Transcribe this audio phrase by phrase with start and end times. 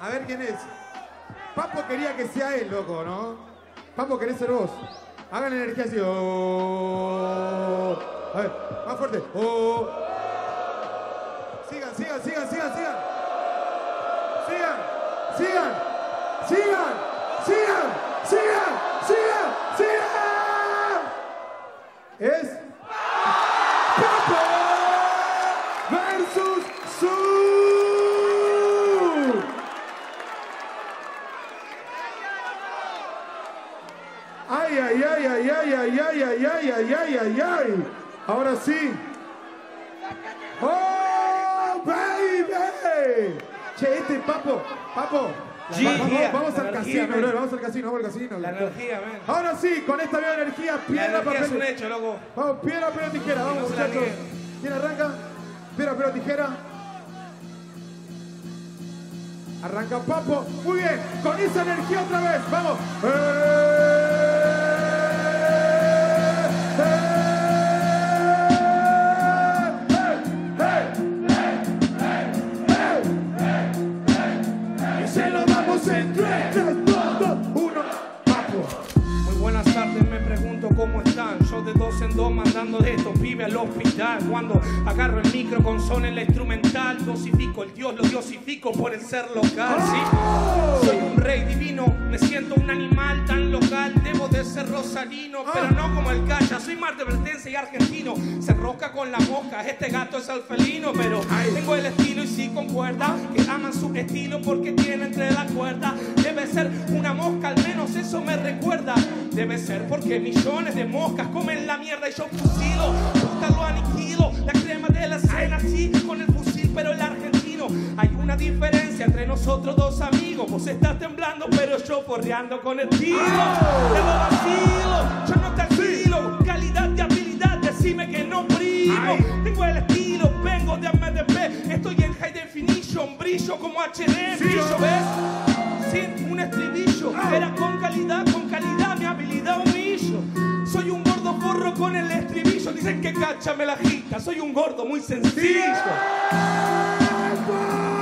[0.00, 0.56] A ver quién es.
[1.54, 3.36] Papo quería que sea él, loco, ¿no?
[3.94, 4.70] Papo, querés ser vos.
[5.30, 5.96] Hagan energía así.
[6.02, 7.36] Oh.
[8.34, 8.52] A ver,
[8.86, 9.22] más fuerte.
[9.34, 9.88] Oh.
[11.70, 12.96] Sigan, sigan, sigan, sigan, sigan.
[14.46, 14.76] Sigan,
[15.36, 15.72] sigan,
[16.46, 16.94] sigan,
[38.26, 38.92] Ahora sí.
[40.60, 43.38] ¡Oh, baby!
[43.78, 44.62] Che, este papo,
[44.94, 45.30] papo.
[46.32, 48.38] Vamos, al casino, bro, vamos al casino, vamos al casino.
[48.38, 49.20] La energía, man.
[49.26, 51.74] Ahora sí, con esta nueva energía, piedra, energía es un papel.
[51.74, 52.16] hecho, loco.
[52.36, 54.04] Vamos, piedra, papel, tijera, vamos, no muchachos.
[54.60, 55.10] ¿Quién arranca?
[55.76, 56.48] Piedra, papel, tijera.
[59.62, 60.46] Arranca Papo.
[60.64, 62.50] Muy bien, con esa energía otra vez.
[62.50, 62.78] Vamos.
[63.02, 63.75] Y
[83.66, 84.20] hospital.
[84.30, 88.94] Cuando agarro el micro con son en la instrumental, dosifico el Dios, lo diosifico por
[88.94, 89.76] el ser local.
[89.80, 93.92] Sí, soy un rey divino, me siento un animal tan local.
[94.02, 96.60] Debo de ser rosalino, pero no como el cacha.
[96.60, 98.14] Soy más de Vertense y argentino.
[98.40, 101.20] Se roca con la mosca, este gato es el felino, pero
[101.54, 103.16] tengo el estilo y sí concuerda.
[103.34, 105.94] Que aman su estilo porque tiene entre la cuerda.
[106.22, 108.94] Debe ser una mosca, al menos eso me recuerda.
[109.32, 113.15] Debe ser porque millones de moscas comen la mierda y yo fusilo.
[113.36, 114.32] Nunca lo aniquilo.
[114.46, 117.66] La crema de la cena, sí, con el fusil, pero el argentino.
[117.98, 120.50] Hay una diferencia entre nosotros dos amigos.
[120.50, 123.18] Vos estás temblando, pero yo forreando con el tiro.
[123.18, 126.38] Te lo vacilo, yo no te alquilo.
[126.46, 129.16] Calidad de habilidad, decime que no primo.
[129.44, 131.70] Tengo el estilo, vengo de MDP.
[131.72, 134.38] Estoy en high definition, brillo como HD.
[134.38, 135.92] Brillo, ¿ves?
[135.92, 140.20] Sin un estribillo, era con calidad, con calidad, mi habilidad humillo.
[140.66, 142.45] Soy un gordo forro con el estribillo.
[142.76, 145.60] Dicen que cacha me la agita, soy un gordo muy sencillo.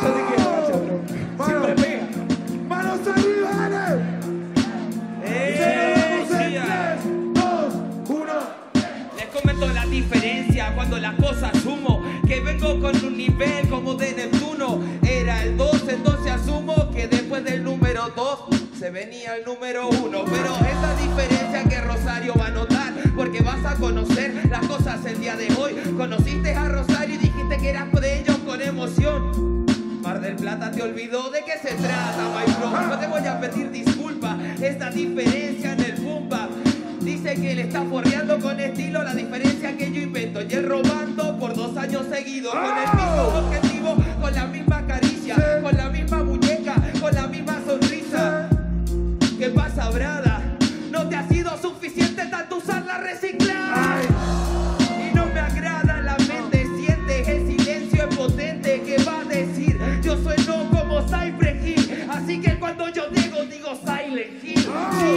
[0.02, 1.46] Yo te quiero, cacha, bro.
[1.46, 2.06] Siempre pega.
[2.68, 4.02] Manos arriba, dale.
[5.24, 6.98] ¡Eh, Se lo damos en chía!
[7.00, 7.74] 3, 2,
[8.08, 8.32] 1.
[9.16, 14.12] Les comento la diferencia cuando las cosas sumo Que vengo con un nivel como de
[14.12, 18.38] Neptuno Era el 2, entonces asumo que después del número 2
[18.76, 23.64] se venía el número 1 Pero esa diferencia que Rosario va a notar Porque vas
[23.64, 27.90] a conocer las cosas el día de hoy Conociste a Rosario y dijiste que eras
[27.90, 29.64] de ellos con emoción
[30.02, 32.86] Mar del Plata te olvidó de qué se trata, my bro.
[32.86, 36.50] No te voy a pedir disculpas, esta diferencia en el pumba.
[37.00, 40.42] Dice que él está forreando con estilo la diferencia que yo invento.
[40.42, 42.52] Y él robando por dos años seguidos.
[42.52, 47.58] Con el mismo objetivo, con la misma caricia, con la misma muñeca, con la misma
[47.66, 48.50] sonrisa.
[49.38, 50.33] ¿Qué pasa, Brada?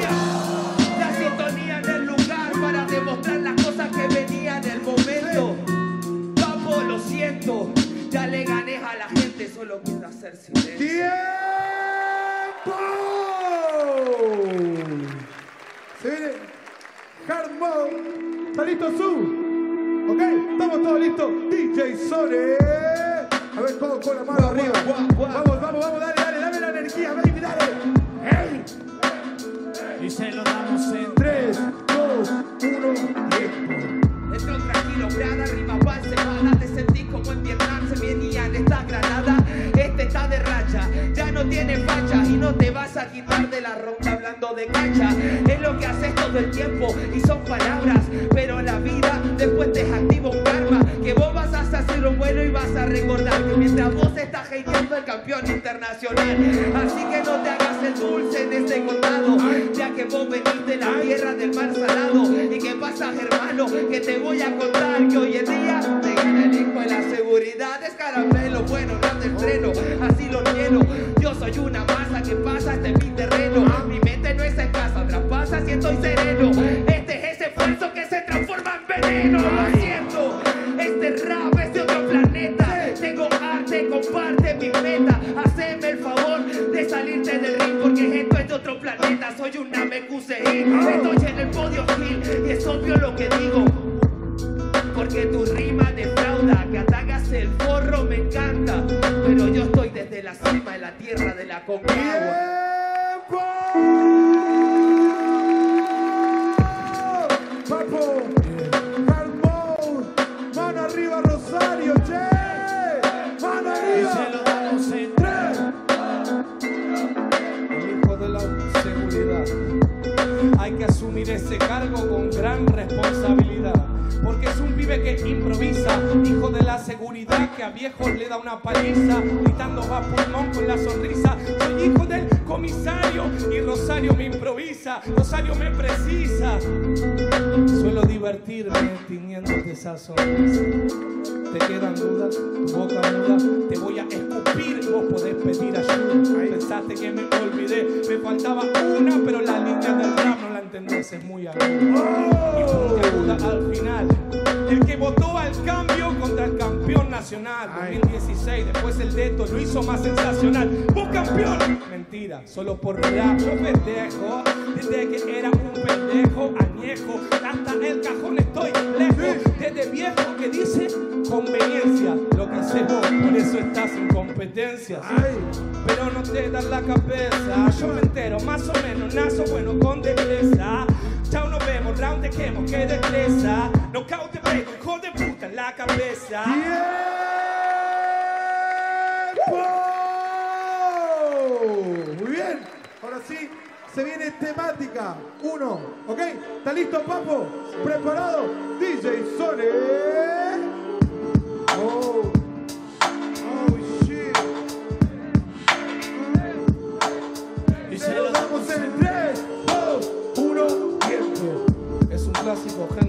[0.02, 5.56] La sintonía en el lugar para demostrar las cosas que venían en el momento.
[6.36, 7.72] Papo, lo siento,
[8.10, 10.78] ya le gané a la gente, solo queda hacer silencio.
[10.78, 11.08] ¡Tiempo!
[16.02, 16.32] Se viene
[17.28, 18.52] Hard Mode.
[18.52, 19.48] ¿Está listo Su?
[20.10, 20.22] ¿Ok?
[20.52, 21.32] ¿Estamos todos listos?
[21.50, 22.58] DJ Sone.
[23.58, 24.74] A ver, todos con la mano arriba.
[24.88, 27.97] Vamos, vamos, vamos, dale, dale, dame la energía, baby, dale.
[30.08, 32.30] Y se lo damos en 3, 2,
[32.64, 32.94] 1,
[33.28, 33.74] tiempo.
[34.34, 39.44] Entro tranquilo, brada, rima va semana Te sentí como en Vietnam se venían estas granadas
[39.78, 42.24] Este está de racha, ya no tiene facha.
[42.26, 45.14] Y no te vas a quitar de la ronda hablando de cancha.
[45.46, 49.94] Es lo que haces todo el tiempo y son palabras Pero la vida después te
[49.94, 53.56] activa un karma Que vos vas a hacer lo bueno y vas a recordar Que
[53.56, 56.38] mientras vos estás hateando el campeón internacional
[56.76, 59.38] Así que no te hagas el dulce en este condado
[59.74, 63.68] Ya que vos venís de la tierra del mar salado ¿Y qué pasa hermano?
[63.90, 67.16] Que te voy a contar que hoy en día Te gana el hijo de la
[67.16, 67.94] seguridad Es
[121.48, 123.74] ese cargo con gran responsabilidad.
[124.22, 128.38] Porque es un pibe que improvisa, hijo de la seguridad que a viejos le da
[128.38, 131.38] una paliza, gritando va pulmón con la sonrisa.
[131.60, 136.60] Soy hijo del comisario y Rosario me improvisa, Rosario me precisa.
[137.80, 140.62] Suelo divertirme tiñéndote esa sonrisa.
[141.54, 143.38] Te quedan dudas, tu boca muda,
[143.70, 146.50] te voy a escupir, vos podés pedir ayuda.
[146.50, 148.64] Pensaste que me olvidé, me faltaba
[149.00, 151.68] una, pero la línea del rap no la es muy aguda.
[151.68, 154.08] Y puntiaguda al final.
[154.70, 159.82] El que votó al cambio contra el campeón nacional 2016, después el Deto lo hizo
[159.82, 160.70] más sensacional.
[160.94, 161.80] ¡Vos campeón!
[161.90, 164.44] Mentira, solo por rap yo festejo.
[164.76, 169.58] Desde que era un pendejo, añejo, hasta el cajón estoy lejos.
[169.60, 170.96] Desde viejo que dice haces
[173.60, 175.02] estás en competencias.
[175.86, 180.02] Pero no te das la cabeza, yo me entero, más o menos, nazo bueno con
[180.02, 180.86] destreza.
[181.30, 183.70] Chao, nos vemos, round de quemo, que destreza.
[183.92, 186.44] Knockout de pego, hijo de puta en la cabeza.
[186.44, 186.78] ¡Tiempo!
[192.22, 192.60] Muy bien.
[193.04, 193.50] Ahora sí,
[193.94, 195.16] se viene temática.
[195.44, 196.20] Uno, ¿ok?
[196.58, 197.48] ¿Está listo, Papo?
[197.84, 198.46] ¿Preparado?
[198.80, 199.64] DJ Sone.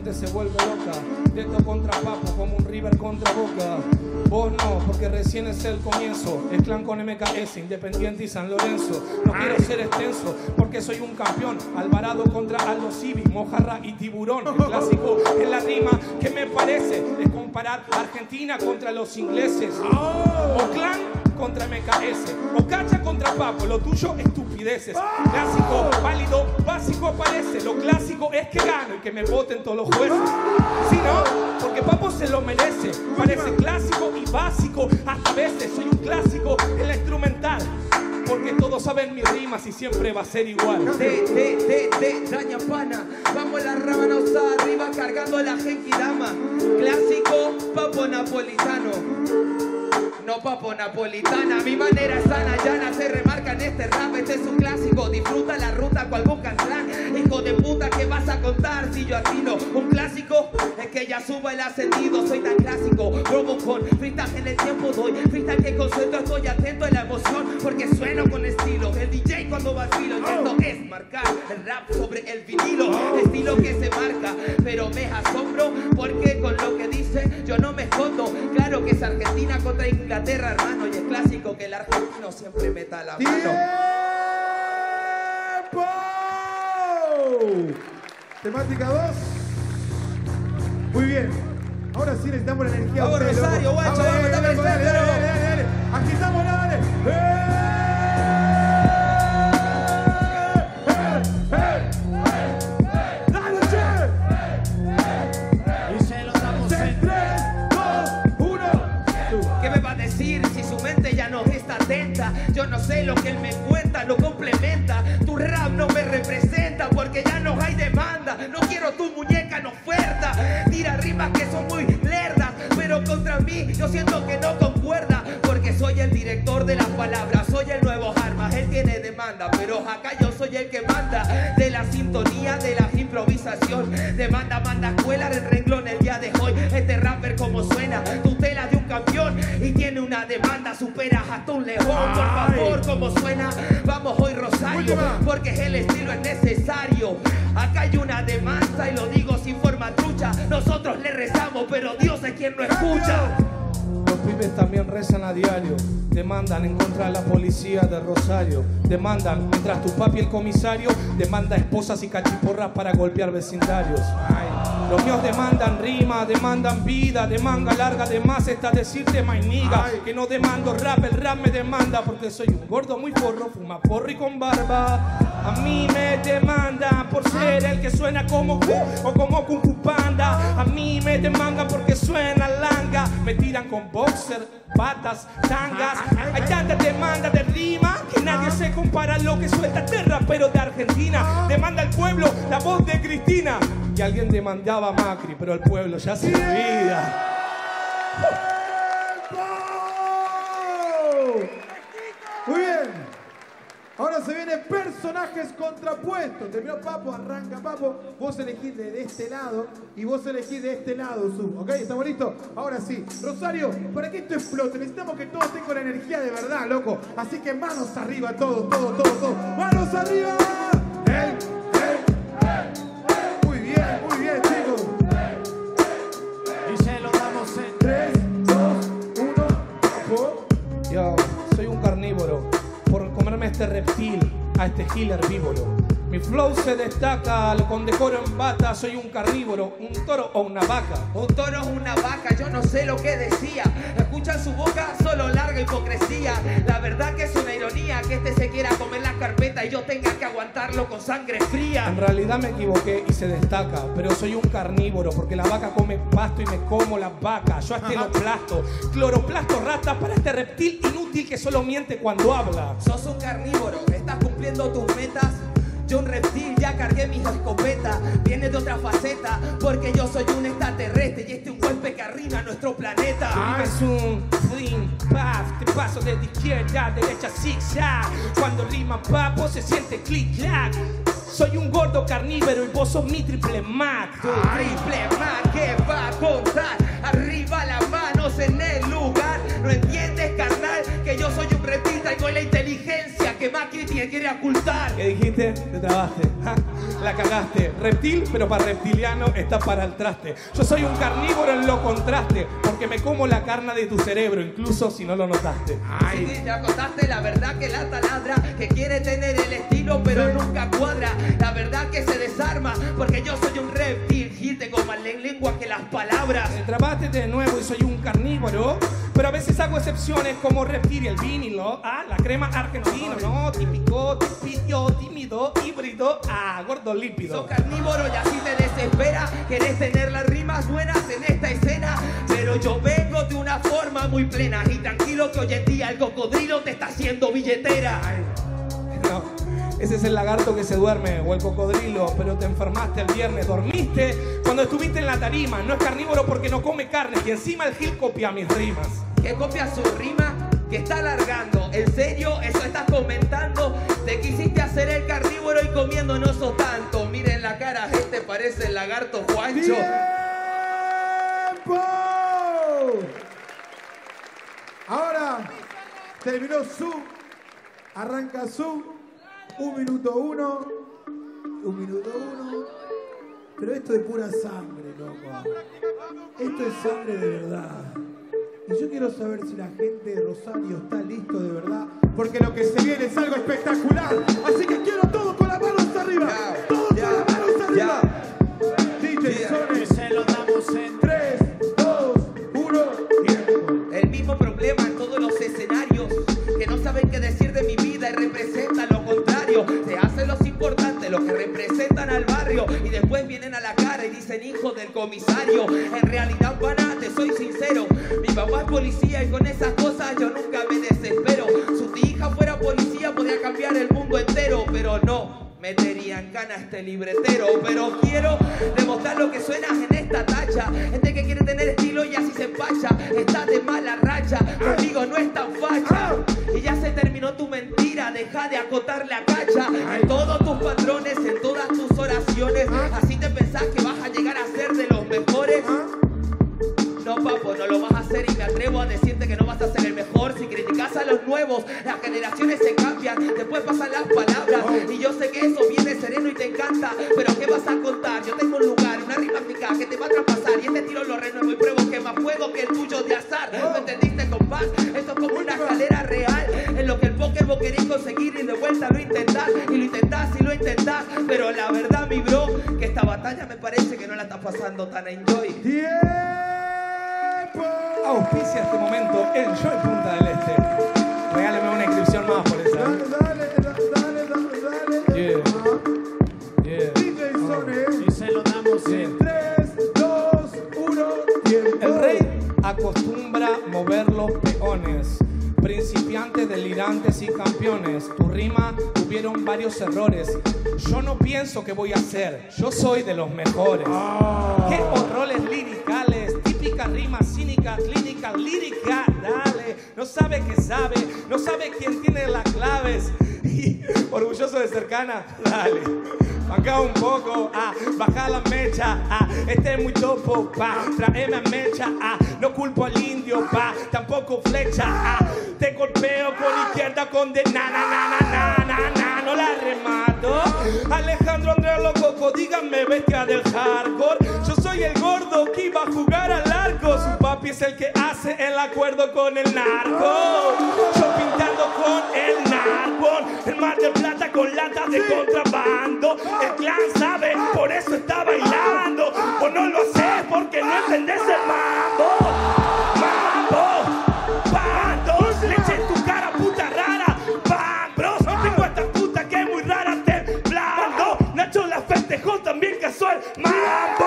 [0.08, 0.98] Gente se vuelve loca.
[1.34, 3.78] Deto contra Papo, como un River contra Boca.
[4.28, 6.42] Vos no, porque recién es el comienzo.
[6.52, 9.02] Es clan con MKS, Independiente y San Lorenzo.
[9.24, 11.58] No quiero ser extenso, porque soy un campeón.
[11.76, 14.46] Alvarado contra Aldo Civi, Mojarra y Tiburón.
[14.46, 15.90] El clásico es la rima
[16.20, 17.04] que me parece.
[17.20, 19.74] Es comparar Argentina contra los ingleses.
[19.80, 22.34] O clan contra MKS.
[22.56, 24.96] O cacha contra Papo, lo tuyo estupideces.
[25.30, 27.62] Clásico, válido, básico aparece.
[27.62, 30.18] Lo clásico es que gano y que me voten todos los jueces.
[30.90, 31.24] Si no,
[31.60, 32.90] porque Papo se lo merece.
[33.16, 34.88] Parece clásico y básico.
[35.06, 37.62] Hasta veces soy un clásico en la instrumental.
[38.26, 40.98] Porque todos saben mis rimas y siempre va a ser igual.
[40.98, 43.06] De, de, de, de, daña pana.
[43.34, 46.34] Vamos la rábana usada arriba cargando la Dama.
[46.78, 49.67] Clásico, papo napolitano.
[50.28, 54.58] No papo napolitana, mi manera sana, llana, se remarca en este rap, este es un
[54.58, 59.06] clásico, disfruta la ruta cual buscan clan, hijo de puta, ¿qué vas a contar si
[59.06, 59.56] yo atino?
[59.74, 64.56] Un clásico es que ya suba el ascendido, soy tan clásico, robo con en el
[64.58, 69.10] tiempo doy, freestyle que concentro, estoy atento a la emoción, porque sueno con estilo, el
[69.10, 74.34] DJ cuando vacilo, y es marcar el rap sobre el vinilo, estilo que se marca,
[74.62, 79.02] pero me asombro, porque con lo que dice yo no me escondo, claro que es
[79.02, 83.30] Argentina contra Inglaterra, hermano, y es clásico que el argentino siempre meta la mano.
[85.70, 85.84] ¡Tiempo!
[88.42, 89.00] Temática 2.
[90.92, 91.30] Muy bien.
[91.94, 93.04] Ahora sí necesitamos la energía.
[93.04, 95.66] Vamos, Rosario, guacho, Vamos, dame el.
[95.92, 97.57] Agitamos, dale.
[112.58, 115.04] Yo no sé lo que él me cuenta, lo complementa.
[115.24, 118.36] Tu rap no me representa porque ya no hay demanda.
[118.50, 120.32] No quiero tu muñeca en oferta.
[120.68, 125.22] Tira rimas que son muy lerdas, pero contra mí yo siento que no concuerda.
[125.42, 128.52] Porque soy el director de las palabras, soy el nuevo armas.
[128.52, 131.54] Él tiene demanda, pero acá yo soy el que manda.
[131.56, 133.94] De la sintonía, de la improvisación.
[134.16, 136.54] Demanda, manda escuela el renglón el día de hoy.
[136.74, 138.77] Este rapper como suena, tutela de
[139.60, 141.86] y tiene una demanda, superas hasta un león.
[141.86, 143.50] Por favor, como suena,
[143.84, 147.16] vamos hoy Rosario, porque el estilo es necesario.
[147.54, 150.32] Acá hay una demanda y lo digo sin forma trucha.
[150.48, 153.36] Nosotros le rezamos, pero Dios es quien no escucha.
[154.08, 155.76] Los pibes también rezan a diario.
[156.10, 158.64] Demandan en contra de la policía de Rosario.
[158.84, 164.00] Demandan, mientras tu papi el comisario demanda esposas y cachiporras para golpear vecindarios.
[164.28, 164.46] Ay.
[164.90, 169.84] Los míos demandan rima, demandan vida, de manga larga, de más está decirte mainiga.
[170.02, 173.80] Que no demando rap, el rap me demanda porque soy un gordo muy forro, fuma
[173.80, 175.18] porro y con barba.
[175.44, 178.72] A mí me demandan por ser el que suena como Q
[179.04, 180.58] o como Kung Fu Panda.
[180.58, 182.67] A mí me demandan porque suena langa.
[183.28, 185.98] Me tiran con boxer, patas, tangas.
[186.32, 190.48] Hay tantas demandas de rima que nadie se compara a lo que suelta este rapero
[190.48, 191.44] de Argentina.
[191.46, 193.58] Demanda al pueblo la voz de Cristina.
[193.94, 197.28] Y alguien demandaba Macri, pero el pueblo ya se olvida.
[203.98, 206.50] Ahora se vienen personajes contrapuestos.
[206.52, 207.96] Terminó Papo, arranca Papo.
[208.20, 211.58] Vos elegís de, este lado y vos elegís de este lado, Sub.
[211.58, 211.70] ¿Ok?
[211.70, 212.34] ¿Estamos listos?
[212.54, 213.04] Ahora sí.
[213.20, 216.98] Rosario, para que esto explote, necesitamos que todos tengan la energía de verdad, loco.
[217.16, 219.36] Así que manos arriba, todos, todos, todos, todos.
[219.56, 220.36] ¡Manos arriba!
[233.58, 234.20] Este reptil,
[234.56, 235.87] a este gil herbívoro.
[236.10, 238.74] Mi flow se destaca al con decoro en bata.
[238.74, 240.94] Soy un carnívoro, un toro o una vaca.
[241.12, 243.64] Un toro es una vaca, yo no sé lo que decía.
[243.94, 246.32] Escuchan su boca, solo larga hipocresía.
[246.66, 249.82] La verdad que es una ironía que este se quiera comer la carpeta y yo
[249.82, 251.88] tenga que aguantarlo con sangre fría.
[251.88, 255.98] En realidad me equivoqué y se destaca, pero soy un carnívoro porque la vaca come
[255.98, 257.60] pasto y me como la vaca.
[257.60, 262.76] Yo esteloplasto, cloroplasto, rata para este reptil inútil que solo miente cuando habla.
[262.78, 265.34] Sos un carnívoro, estás cumpliendo tus metas.
[265.88, 267.98] Yo un reptil, ya cargué mis escopetas.
[268.22, 272.42] Viene de otra faceta, porque yo soy un extraterrestre y este un golpe que arruina
[272.42, 273.58] nuestro planeta.
[273.64, 278.06] Es un fling, paf, te paso de izquierda a derecha zigzag.
[278.38, 280.74] Cuando rima papo se siente clic clac.
[281.32, 284.20] Soy un gordo carnívoro y vos sos mi triple Mac.
[284.20, 286.76] Tu triple man que va a contar.
[287.02, 289.40] Arriba las manos en el lugar.
[289.62, 290.17] No entiendes,
[293.98, 294.94] que quiere ocultar.
[294.94, 295.52] ¿Qué dijiste?
[295.52, 296.22] Te trabaste.
[296.44, 296.54] ja,
[297.02, 297.72] La cagaste.
[297.80, 300.34] Reptil, pero para reptiliano está para el traste.
[300.54, 304.40] Yo soy un carnívoro en lo contraste, porque me como la carne de tu cerebro,
[304.40, 305.78] incluso si no lo notaste.
[306.14, 310.70] Sí, ya contaste la verdad que la taladra que quiere tener el estilo pero nunca
[310.70, 311.10] cuadra.
[311.40, 315.58] La verdad que se desarma porque yo soy un reptil y tengo más en lengua
[315.58, 316.50] que las palabras.
[316.66, 318.78] Trabaste de nuevo y soy un carnívoro,
[319.14, 323.52] pero a veces hago excepciones como y el vinilo, ah, la crema argentino, ¿no?
[323.52, 327.46] Típico, típico, tímido, híbrido, ah, gordo Sos lípido.
[327.46, 329.30] carnívoro y así te desespera.
[329.48, 331.96] Querés tener las rimas buenas en esta escena.
[332.26, 334.62] Pero yo vengo de una forma muy plena.
[334.70, 338.00] Y tranquilo que hoy en día el cocodrilo te está haciendo billetera.
[339.02, 339.22] No,
[339.78, 343.46] ese es el lagarto que se duerme o el cocodrilo, pero te enfermaste el viernes,
[344.44, 345.62] cuando estuviste en la tarima.
[345.62, 348.88] No es carnívoro porque no come carne y encima el Gil copia mis rimas.
[349.22, 350.34] que copia su rima,
[350.70, 351.70] que está alargando.
[351.72, 352.40] ¿En serio?
[352.40, 353.74] ¿Eso estás comentando?
[354.06, 357.06] Te quisiste hacer el carnívoro y comiendo no sos tanto.
[357.06, 359.74] Miren la cara, este parece el lagarto Juancho.
[359.74, 359.84] ¡Tiempo!
[364.86, 365.50] Ahora
[366.22, 366.90] terminó su,
[367.94, 368.84] arranca su,
[369.58, 370.66] un minuto uno,
[371.64, 372.77] un minuto uno.
[373.58, 375.50] Pero esto es pura sangre, loco.
[376.38, 377.92] Esto es sangre de verdad.
[378.68, 382.54] Y yo quiero saber si la gente de Rosario está listo de verdad, porque lo
[382.54, 384.14] que se viene es algo espectacular.
[384.44, 386.30] Así que quiero todos con las manos arriba.
[386.68, 388.00] Todos con las manos arriba.
[389.00, 391.40] DJ se lo damos en 3,
[391.78, 392.16] 2,
[392.54, 392.84] 1,
[393.26, 393.92] tiempo.
[393.92, 396.12] El mismo problema en todos los escenarios.
[396.58, 399.64] Que no saben qué decir de mi vida y representan lo contrario.
[399.86, 402.66] Se hacen los importantes, los que representan al barrio.
[402.84, 405.66] Y después vienen a la cara y dicen hijo del comisario.
[405.68, 407.86] En realidad, pana, te soy sincero.
[408.26, 411.46] Mi papá es policía y con esas cosas yo nunca me desespero.
[411.68, 414.64] Si tu hija fuera policía, podría cambiar el mundo entero.
[414.72, 415.46] Pero no.
[415.60, 418.38] Metería en cana este libretero, pero quiero
[418.76, 420.70] demostrar lo que suenas en esta tacha.
[455.78, 459.48] Escalera real, en lo que el póker vos querés conseguir y de vuelta lo intentás.
[459.70, 462.46] Y lo intentás y lo intentás, pero la verdad, mi bro,
[462.78, 465.48] que esta batalla me parece que no la estás pasando tan enjoy.
[465.62, 465.88] ¡Tiempo!
[468.06, 470.56] Auspicia este momento Enjoy Punta del Este.
[471.34, 472.78] Regáleme una inscripción más por esa.
[472.78, 473.46] Dale, dale,
[473.94, 474.98] dale, dale, dale.
[475.14, 475.42] Yeah.
[475.46, 475.78] Ah,
[476.64, 476.90] Yeah.
[476.94, 478.04] DJ.
[478.06, 481.06] Y se lo damos en 3, 2, 1,
[481.44, 481.78] tiempo.
[481.80, 482.18] El rey
[482.62, 485.18] acostumbra mover los peones.
[486.18, 488.08] Principiantes, delirantes y campeones.
[488.16, 490.36] Tu rima tuvieron varios errores.
[490.88, 492.48] Yo no pienso que voy a ser.
[492.56, 493.86] Yo soy de los mejores.
[494.68, 496.34] Qué horrores liricales.
[496.42, 499.04] Típica rima cínica, clínica, lírica.
[499.22, 499.76] Dale.
[499.96, 500.96] No sabe que sabe.
[501.28, 503.12] No sabe quién tiene las claves.
[504.10, 505.24] Orgulloso de cercana.
[505.44, 505.80] Dale.
[506.50, 511.42] Acá un poco, ah, baja la mecha, ah, este es muy topo, pa, traeme a
[511.42, 515.18] mecha, ah, no culpo al indio, pa, tampoco flecha, ah,
[515.58, 519.48] te golpeo con izquierda con de na na na na na na na, no la
[519.62, 520.42] remato.
[520.90, 526.32] Alejandro Andrés Lococo, díganme bestia del hardcore, yo soy el gordo que iba a jugar
[526.32, 530.54] al su papi es el que hace el acuerdo con el narco,
[530.94, 533.10] yo pintando con el narco,
[533.46, 539.12] el mar de plata con latas de contrabando, el clan sabe, por eso está bailando,
[539.40, 542.08] o no lo haces porque no entendés el mambo,
[543.00, 543.66] mambo,
[544.52, 547.16] bando, le eché en tu cara puta rara,
[547.48, 553.20] bam, bros, tengo esta puta que es muy rara, temblando, Nacho la festejó también casual,
[553.36, 553.97] mambo.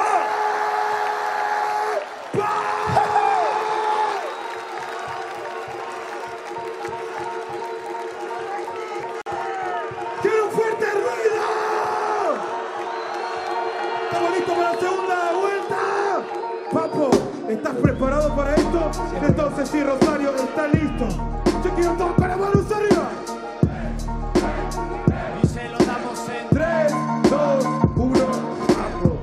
[14.22, 15.78] ¿Estamos listos para la segunda vuelta?
[16.72, 17.10] Papo,
[17.50, 18.92] ¿estás preparado para esto?
[19.20, 21.08] Entonces sí, Rosario, está listo.
[21.64, 23.10] Yo quiero todos las manos arriba.
[25.42, 26.94] y se lo damos en 3,
[27.32, 28.16] 2, 1,
[28.68, 29.18] papo.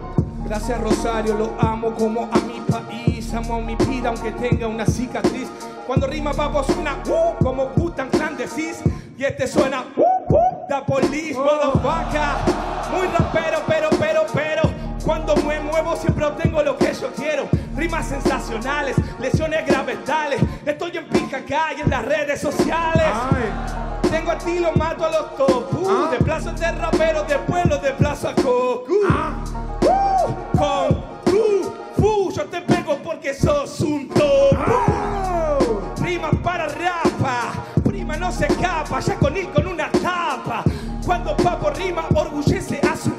[0.44, 4.84] Gracias Rosario, lo amo como a mi país, amo a mi vida aunque tenga una
[4.84, 5.48] cicatriz.
[5.86, 8.80] Cuando rima papo suena uh, como Gutan Clan decís
[9.16, 12.58] y este suena uh, uh, the police, motherfucker.
[12.90, 14.77] Muy rapero, pero, pero, pero.
[15.08, 17.48] Cuando me muevo siempre obtengo lo que yo quiero.
[17.74, 20.38] Rimas sensacionales, lesiones gravetales.
[20.66, 23.06] Estoy en pija calle en las redes sociales.
[23.06, 25.88] Ay, Tengo a ti, lo mato a los topu.
[25.88, 26.10] Ah.
[26.10, 28.98] De plazo de rapero, después lo desplazo a Cocu.
[29.10, 29.42] ah,
[29.80, 34.58] Uh, con Kung Fu, yo te pego porque sos un topo.
[34.58, 35.94] oh.
[36.02, 40.64] Prima para rapa, prima no se escapa, ya con él con una tapa.
[41.06, 43.10] Cuando papo rima, orgullece a su.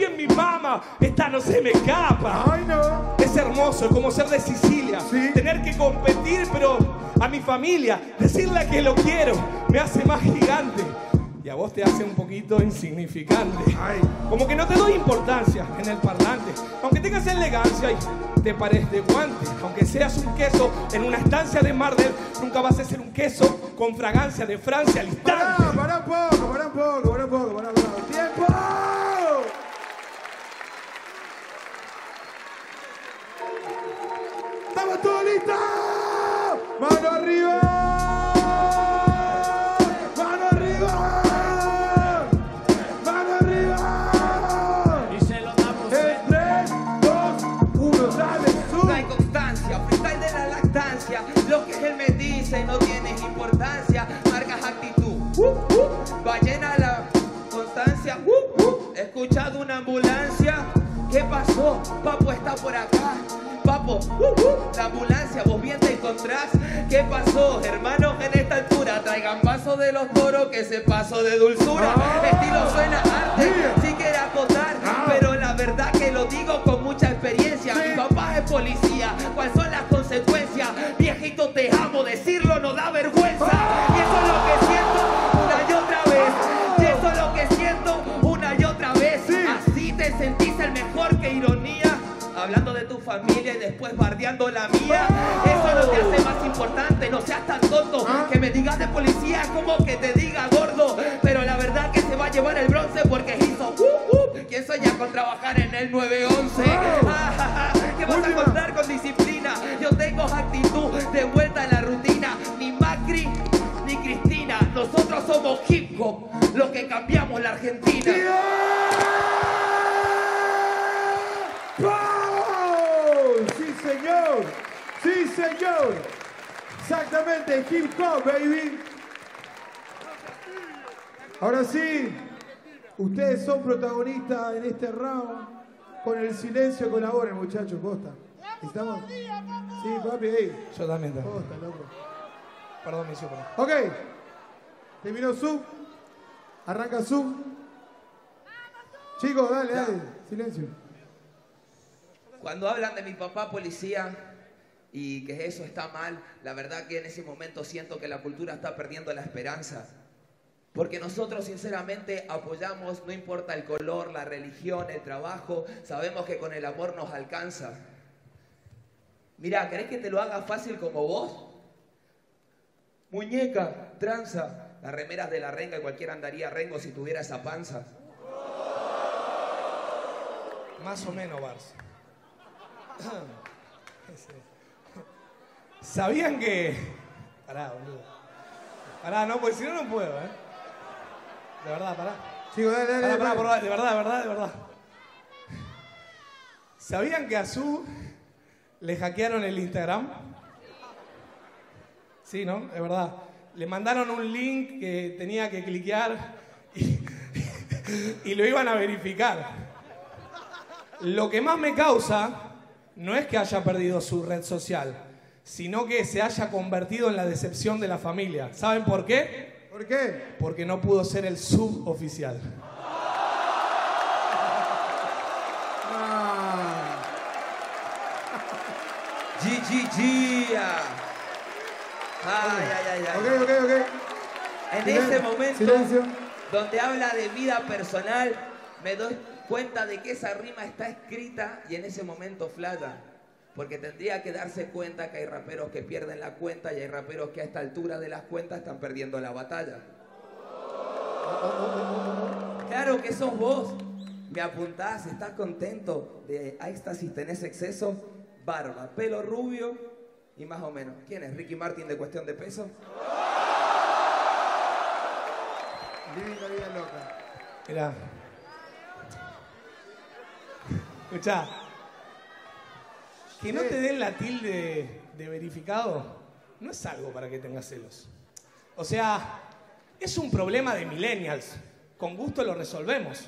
[0.00, 2.44] También mi mamá, esta no se me escapa.
[2.50, 3.14] Ay, no.
[3.22, 5.30] Es hermoso como ser de Sicilia, Sí.
[5.34, 6.78] tener que competir, pero
[7.20, 9.34] a mi familia, decirle que lo quiero,
[9.68, 10.82] me hace más gigante.
[11.44, 13.76] Y a vos te hace un poquito insignificante.
[13.78, 14.00] Ay.
[14.30, 16.50] Como que no te doy importancia en el parlante.
[16.82, 19.46] Aunque tengas elegancia y te pares de guante.
[19.62, 23.72] Aunque seas un queso en una estancia de Mardel, nunca vas a ser un queso
[23.76, 25.76] con fragancia de Francia al Pará, instante.
[25.78, 28.09] pará un poco, pará un poco, pará un poco, pará, pará.
[34.90, 35.54] ¡Estamos todos listos!
[36.80, 37.60] ¡Mano arriba!
[40.16, 41.22] ¡Mano arriba!
[43.04, 45.08] ¡Mano arriba!
[45.16, 46.70] y se lo damos en En 3,
[47.02, 47.12] 2,
[47.74, 48.90] 1, dale, No sub.
[48.90, 51.22] hay constancia, freestyle de la lactancia.
[51.48, 54.08] Lo que él me dice no tiene importancia.
[54.28, 55.20] Marcas actitud.
[55.36, 56.24] Uh, uh.
[56.24, 57.04] Ballena la
[57.48, 58.18] constancia.
[58.26, 58.92] Uh, uh.
[58.96, 60.64] He escuchado una ambulancia.
[61.12, 61.80] ¿Qué pasó?
[62.02, 63.14] Papo está por acá.
[63.86, 64.70] Uh, uh.
[64.76, 66.46] la ambulancia, vos bien te encontrás.
[66.88, 69.02] ¿Qué pasó, hermanos, en esta altura?
[69.02, 71.94] Traigan vaso de los toros que se pasó de dulzura.
[71.96, 72.20] Ah.
[72.24, 73.74] Estilo suena arte, Yeah.
[73.82, 75.06] si quiere acotar, Ah.
[75.08, 77.74] pero la verdad que lo digo con mucha experiencia.
[77.74, 77.80] Sí.
[77.90, 79.14] Mi papá es policía.
[79.34, 80.68] ¿Cuáles son las consecuencias?
[80.98, 82.02] Viejito, te amo.
[82.04, 83.46] Decirlo no da vergüenza.
[83.46, 83.79] Y
[93.70, 95.06] después bardeando la mía.
[95.44, 97.08] Eso no te hace más importante.
[97.08, 98.04] No seas tan tonto.
[98.06, 98.26] Ah.
[98.30, 100.96] Que me digas de policía como que te diga gordo.
[101.22, 103.74] Pero la verdad que se va a llevar el bronce porque hizo.
[103.78, 104.46] Uh, uh.
[104.48, 106.64] ¿Quién sueña con trabajar en el 911?
[107.06, 107.96] Ah, ja.
[107.96, 109.54] ¿Qué vas a encontrar con disciplina?
[109.80, 112.36] Yo tengo actitud de vuelta en la rutina.
[112.58, 113.28] Ni Macri
[113.86, 114.58] ni Cristina.
[114.74, 116.28] Nosotros somos hip hop.
[116.54, 118.12] Lo que cambiamos la Argentina.
[121.80, 122.30] ¡Pau!
[123.56, 124.44] ¡Sí, señor!
[125.02, 125.94] ¡Sí, señor!
[127.20, 128.78] Exactamente, hip hop, baby.
[131.40, 132.16] Ahora sí,
[132.96, 135.60] ustedes son protagonistas en este round.
[136.02, 138.10] con el silencio colaboren, muchachos, posta.
[138.62, 139.04] ¿Estamos?
[139.06, 140.68] Sí, papi, ahí.
[140.78, 141.12] Yo también.
[141.12, 141.84] Posta, loco.
[142.82, 143.44] Perdón, mi perdón.
[143.58, 143.70] Ok.
[145.02, 145.60] Terminó su.
[146.64, 147.34] Arranca su.
[149.20, 150.02] Chicos, dale, dale.
[150.26, 150.68] Silencio.
[152.40, 154.29] Cuando hablan de mi papá policía
[154.92, 158.54] y que eso está mal, la verdad que en ese momento siento que la cultura
[158.54, 159.88] está perdiendo la esperanza.
[160.72, 166.52] Porque nosotros sinceramente apoyamos, no importa el color, la religión, el trabajo, sabemos que con
[166.52, 167.74] el amor nos alcanza.
[169.38, 171.46] Mira, ¿querés que te lo haga fácil como vos?
[173.10, 177.86] Muñeca, tranza, las remeras de la renga y cualquiera andaría rengo si tuviera esa panza.
[180.84, 181.74] Más o menos, Bars.
[185.80, 186.76] ¿Sabían que.?
[187.46, 188.02] Pará, boludo.
[189.02, 190.30] Pará, no, porque si no, no puedo, ¿eh?
[191.64, 192.12] De verdad, pará.
[192.56, 193.16] Dale, dale.
[193.16, 194.52] Pará, pará, de verdad, de verdad, de verdad.
[196.76, 197.84] ¿Sabían que a Su
[198.80, 200.08] le hackearon el Instagram?
[202.22, 202.70] Sí, ¿no?
[202.74, 203.12] Es verdad.
[203.54, 206.16] Le mandaron un link que tenía que cliquear
[206.74, 206.98] y,
[208.24, 209.70] y lo iban a verificar.
[211.00, 212.50] Lo que más me causa
[212.96, 214.94] no es que haya perdido su red social,
[215.50, 218.50] sino que se haya convertido en la decepción de la familia.
[218.54, 219.66] ¿Saben por qué?
[219.68, 220.36] ¿Por qué?
[220.38, 222.40] Porque no pudo ser el suboficial.
[225.92, 227.02] Ah.
[229.42, 230.54] GGG.
[230.54, 230.60] Ay,
[232.22, 233.18] ay, ay, ay.
[233.18, 233.72] Ok, ok, ok.
[234.72, 236.04] En ese momento Silencio.
[236.52, 238.36] donde habla de vida personal,
[238.84, 239.16] me doy
[239.48, 243.09] cuenta de que esa rima está escrita y en ese momento flata.
[243.60, 247.28] Porque tendría que darse cuenta que hay raperos que pierden la cuenta y hay raperos
[247.28, 249.80] que a esta altura de las cuentas están perdiendo la batalla.
[252.68, 253.74] Claro que sos vos.
[254.30, 259.76] Me apuntás, estás contento de éxtasis, tenés exceso, barba, pelo rubio
[260.38, 260.94] y más o menos.
[261.06, 261.36] ¿Quién es?
[261.36, 262.66] ¿Ricky Martin de cuestión de peso?
[266.16, 267.18] Viví la vida loca.
[267.68, 267.92] Mirá.
[271.10, 271.59] Escuchá.
[273.40, 276.20] Que no te den la tilde de verificado
[276.60, 278.08] no es algo para que tengas celos.
[278.76, 279.40] O sea,
[279.98, 281.56] es un problema de millennials.
[281.96, 283.24] Con gusto lo resolvemos.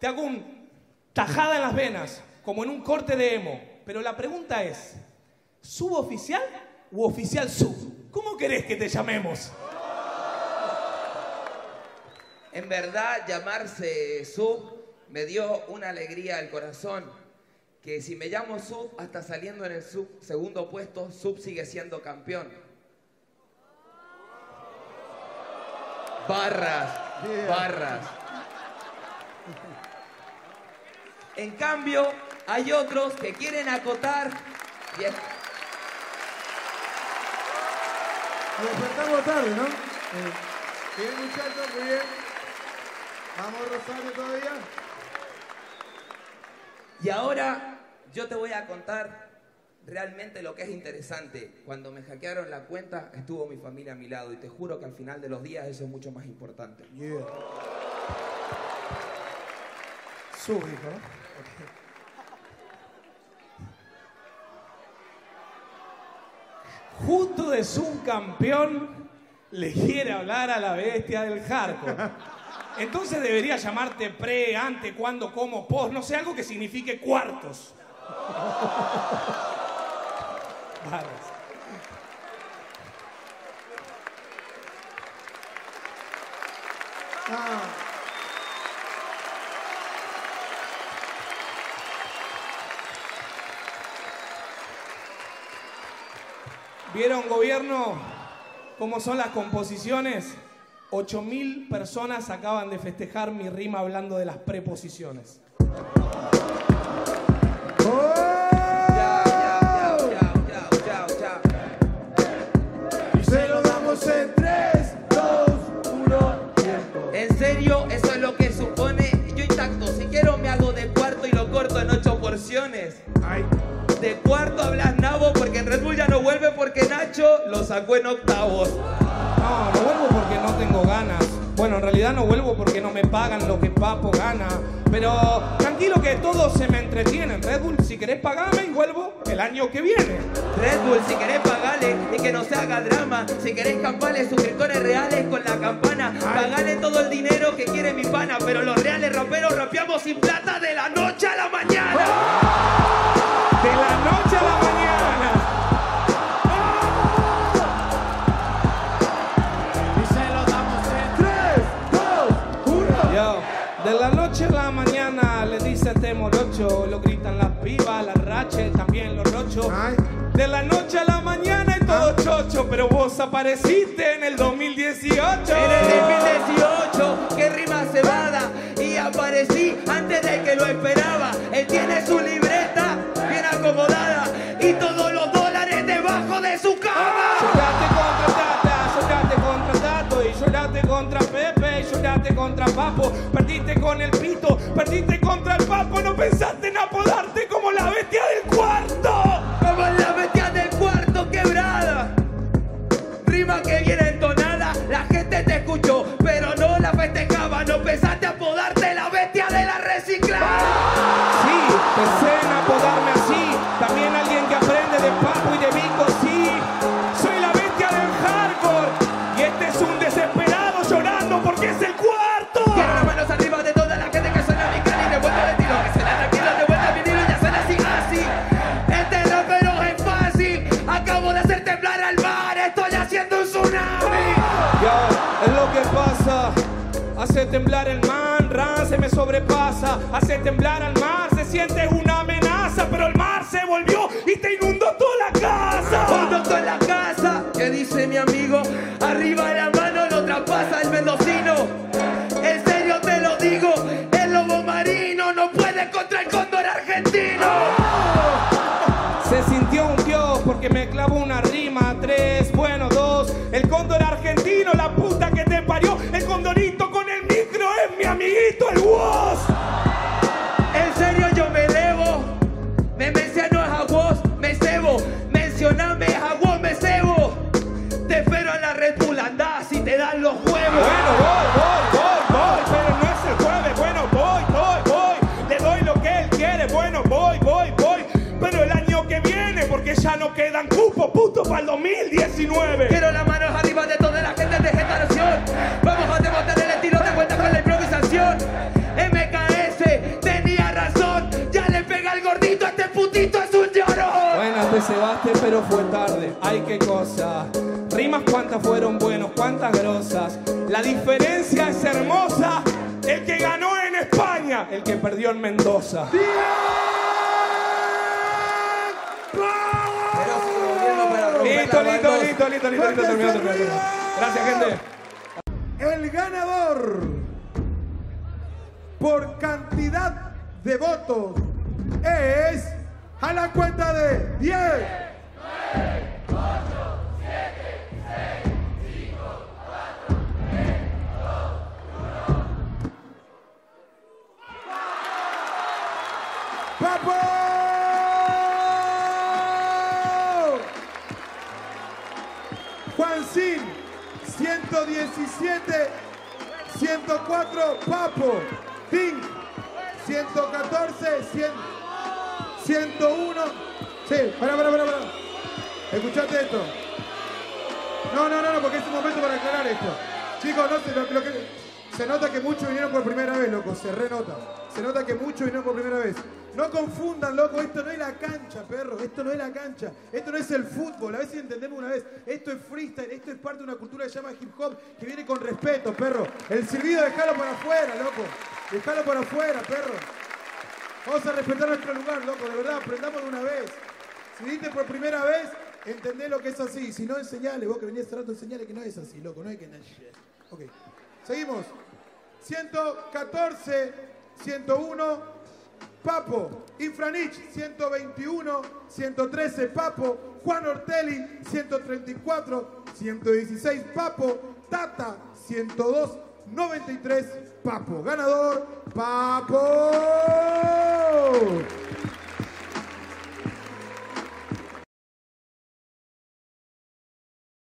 [0.00, 0.68] Te hago un
[1.12, 3.60] tajada en las venas, como en un corte de emo.
[3.86, 4.94] Pero la pregunta es,
[5.60, 6.42] ¿suboficial
[6.90, 8.10] u oficial sub?
[8.10, 9.52] ¿Cómo querés que te llamemos?
[12.52, 17.04] En verdad, llamarse Sub me dio una alegría al corazón.
[17.84, 22.00] Que si me llamo Sub, hasta saliendo en el sub, segundo puesto, Sub sigue siendo
[22.00, 22.48] campeón.
[26.26, 26.90] Barras,
[27.28, 27.46] Yeah.
[27.46, 28.06] barras.
[31.36, 32.10] En cambio,
[32.46, 34.30] hay otros que quieren acotar
[34.98, 35.12] y es-
[38.62, 39.64] Nos tarde, ¿no?
[39.66, 40.32] Eh,
[40.96, 42.00] Bien, muchachos, muy bien.
[43.36, 44.52] Vamos, Rosario, todavía.
[47.02, 47.73] Y ahora
[48.14, 49.28] yo te voy a contar
[49.84, 51.62] realmente lo que es interesante.
[51.66, 54.86] Cuando me hackearon la cuenta, estuvo mi familia a mi lado y te juro que
[54.86, 56.84] al final de los días eso es mucho más importante.
[56.94, 57.26] Yeah.
[60.38, 61.24] Sub, dijo, ¿no?
[67.06, 69.10] Justo de subcampeón
[69.50, 72.10] le quiere hablar a la bestia del hardcore.
[72.78, 77.74] Entonces debería llamarte pre, ante, cuando, como, post, no sé, algo que signifique cuartos.
[87.26, 87.62] Ah,
[96.92, 97.94] ¿Vieron, gobierno,
[98.78, 100.34] cómo son las composiciones?
[100.90, 105.40] 8.000 personas acaban de festejar mi rima hablando de las preposiciones.
[113.14, 115.50] Y se lo damos en 3, 2,
[116.06, 117.10] 1, tiempo.
[117.12, 119.10] En serio, eso es lo que supone.
[119.36, 122.94] Yo intacto, si quiero me hago de cuarto y lo corto en ocho porciones.
[123.22, 123.44] Ay,
[124.04, 127.96] De cuarto hablas nabo porque en Red Bull ya no vuelve porque Nacho lo sacó
[127.96, 128.68] en octavos.
[128.68, 131.26] No, no vuelvo porque no tengo ganas.
[131.56, 134.48] Bueno, en realidad no vuelvo porque no me pagan lo que Papo gana.
[134.90, 137.42] Pero tranquilo que todos se me entretienen.
[137.42, 140.18] Red Bull, si querés pagarme y vuelvo el año que viene.
[140.60, 143.24] Red Bull, si querés pagale y que no se haga drama.
[143.42, 146.12] Si querés campales, suscriptores reales con la campana.
[146.20, 148.36] Pagale todo el dinero que quiere mi pana.
[148.44, 151.83] Pero los reales raperos rapeamos sin plata de la noche a la mañana.
[166.60, 169.66] lo gritan las pibas, las raches, también los rochos.
[170.34, 172.22] De la noche a la mañana y todo ah.
[172.22, 175.12] chocho, pero vos apareciste en el 2018.
[175.12, 175.90] En el
[176.46, 181.32] 2018, que rima cebada, y aparecí antes de que lo esperaba.
[181.52, 184.26] Él tiene su libreta bien acomodada
[184.60, 187.34] y todos los dólares debajo de su cama.
[187.54, 187.63] Ah.
[192.24, 193.12] Lloraste contra Papo.
[193.32, 198.22] Perdiste con el pito, perdiste contra el Papo, no pensaste en apodarte como la bestia
[198.34, 199.22] del cuarto.
[199.60, 202.14] Como la bestia del cuarto quebrada.
[203.26, 207.64] Rima que viene entonada, la gente te escuchó, pero no la festejaba.
[207.64, 210.60] No pensaste apodarte la bestia de la reciclada.
[211.44, 212.33] Sí, pensé
[239.24, 239.98] sobrepasa.
[240.12, 242.86] Hace temblar al mar, se siente una amenaza.
[242.90, 246.36] Pero el mar se volvió y te inundó toda la casa.
[246.36, 248.62] Estoy en la casa, que dice mi amigo,
[249.00, 251.54] arriba la mano lo traspasa el mendocino.
[252.42, 253.72] En serio te lo digo,
[254.12, 257.46] el lobo marino no puede contra el cóndor argentino.
[259.28, 261.96] Se sintió un dios porque me clavó una rima.
[262.00, 263.32] Tres, bueno, dos.
[263.52, 264.02] El cóndor
[291.42, 292.88] para el 2019.
[292.88, 295.40] Quiero las manos arriba de toda la gente de esta nación.
[295.82, 298.38] Vamos a demostrar el estilo de vuelta con la improvisación.
[298.96, 304.12] MKS tenía razón, ya le pega al gordito, este putito es un lloro.
[304.36, 306.32] Buenas te cebaste, pero fue tarde.
[306.40, 307.46] Ay, qué cosa.
[307.90, 310.38] Rimas cuántas fueron buenos, cuántas grosas.
[310.68, 312.62] La diferencia es hermosa.
[313.06, 316.06] El que ganó en España, el que perdió en Mendoza.
[316.10, 316.93] Pero
[321.64, 323.80] Listo, listo, listo, listo, listo, listo, terminó, terminó.
[324.18, 324.78] Gracias, gente.
[325.78, 327.00] El ganador
[328.98, 331.32] por cantidad de votos
[332.02, 332.68] es
[333.22, 335.03] a la cuenta de 10.
[357.54, 358.40] 104, Papo,
[358.90, 359.22] Pink,
[360.06, 361.50] 114, 100,
[362.64, 363.42] 101.
[364.08, 364.98] Sí, para, para, para, para.
[365.92, 366.60] Escuchate esto.
[368.12, 369.86] No, no, no, no, porque es un momento para aclarar esto.
[370.42, 371.63] Chicos, no se, lo, lo que,
[371.96, 374.36] se nota que muchos vinieron por primera vez, loco, se renota.
[374.74, 376.16] Se nota que muchos vinieron por primera vez.
[376.54, 380.30] No confundan, loco, esto no es la cancha, perro, esto no es la cancha, esto
[380.30, 382.04] no es el fútbol, a si entendemos una vez.
[382.26, 385.06] Esto es freestyle, esto es parte de una cultura que se llama hip hop, que
[385.06, 386.26] viene con respeto, perro.
[386.48, 388.22] El silbido, déjalo para afuera, loco.
[388.70, 389.94] Déjalo para afuera, perro.
[391.06, 393.70] Vamos a respetar nuestro lugar, loco, de verdad, aprendamos de una vez.
[394.38, 395.50] Si viniste por primera vez,
[395.86, 396.92] entendé lo que es así.
[396.92, 399.50] Si no, enseñale, vos que venías hace rato, enseñale que no es así, loco, no
[399.50, 399.66] hay que...
[400.50, 400.60] Ok,
[401.24, 401.66] seguimos.
[402.46, 403.92] 114,
[404.44, 405.18] 101,
[406.02, 406.62] Papo.
[406.78, 410.18] Infranich, 121, 113, Papo.
[410.44, 414.38] Juan Ortelli, 134, 116, Papo.
[414.68, 418.02] Tata, 102, 93, Papo.
[418.02, 419.92] Ganador, Papo.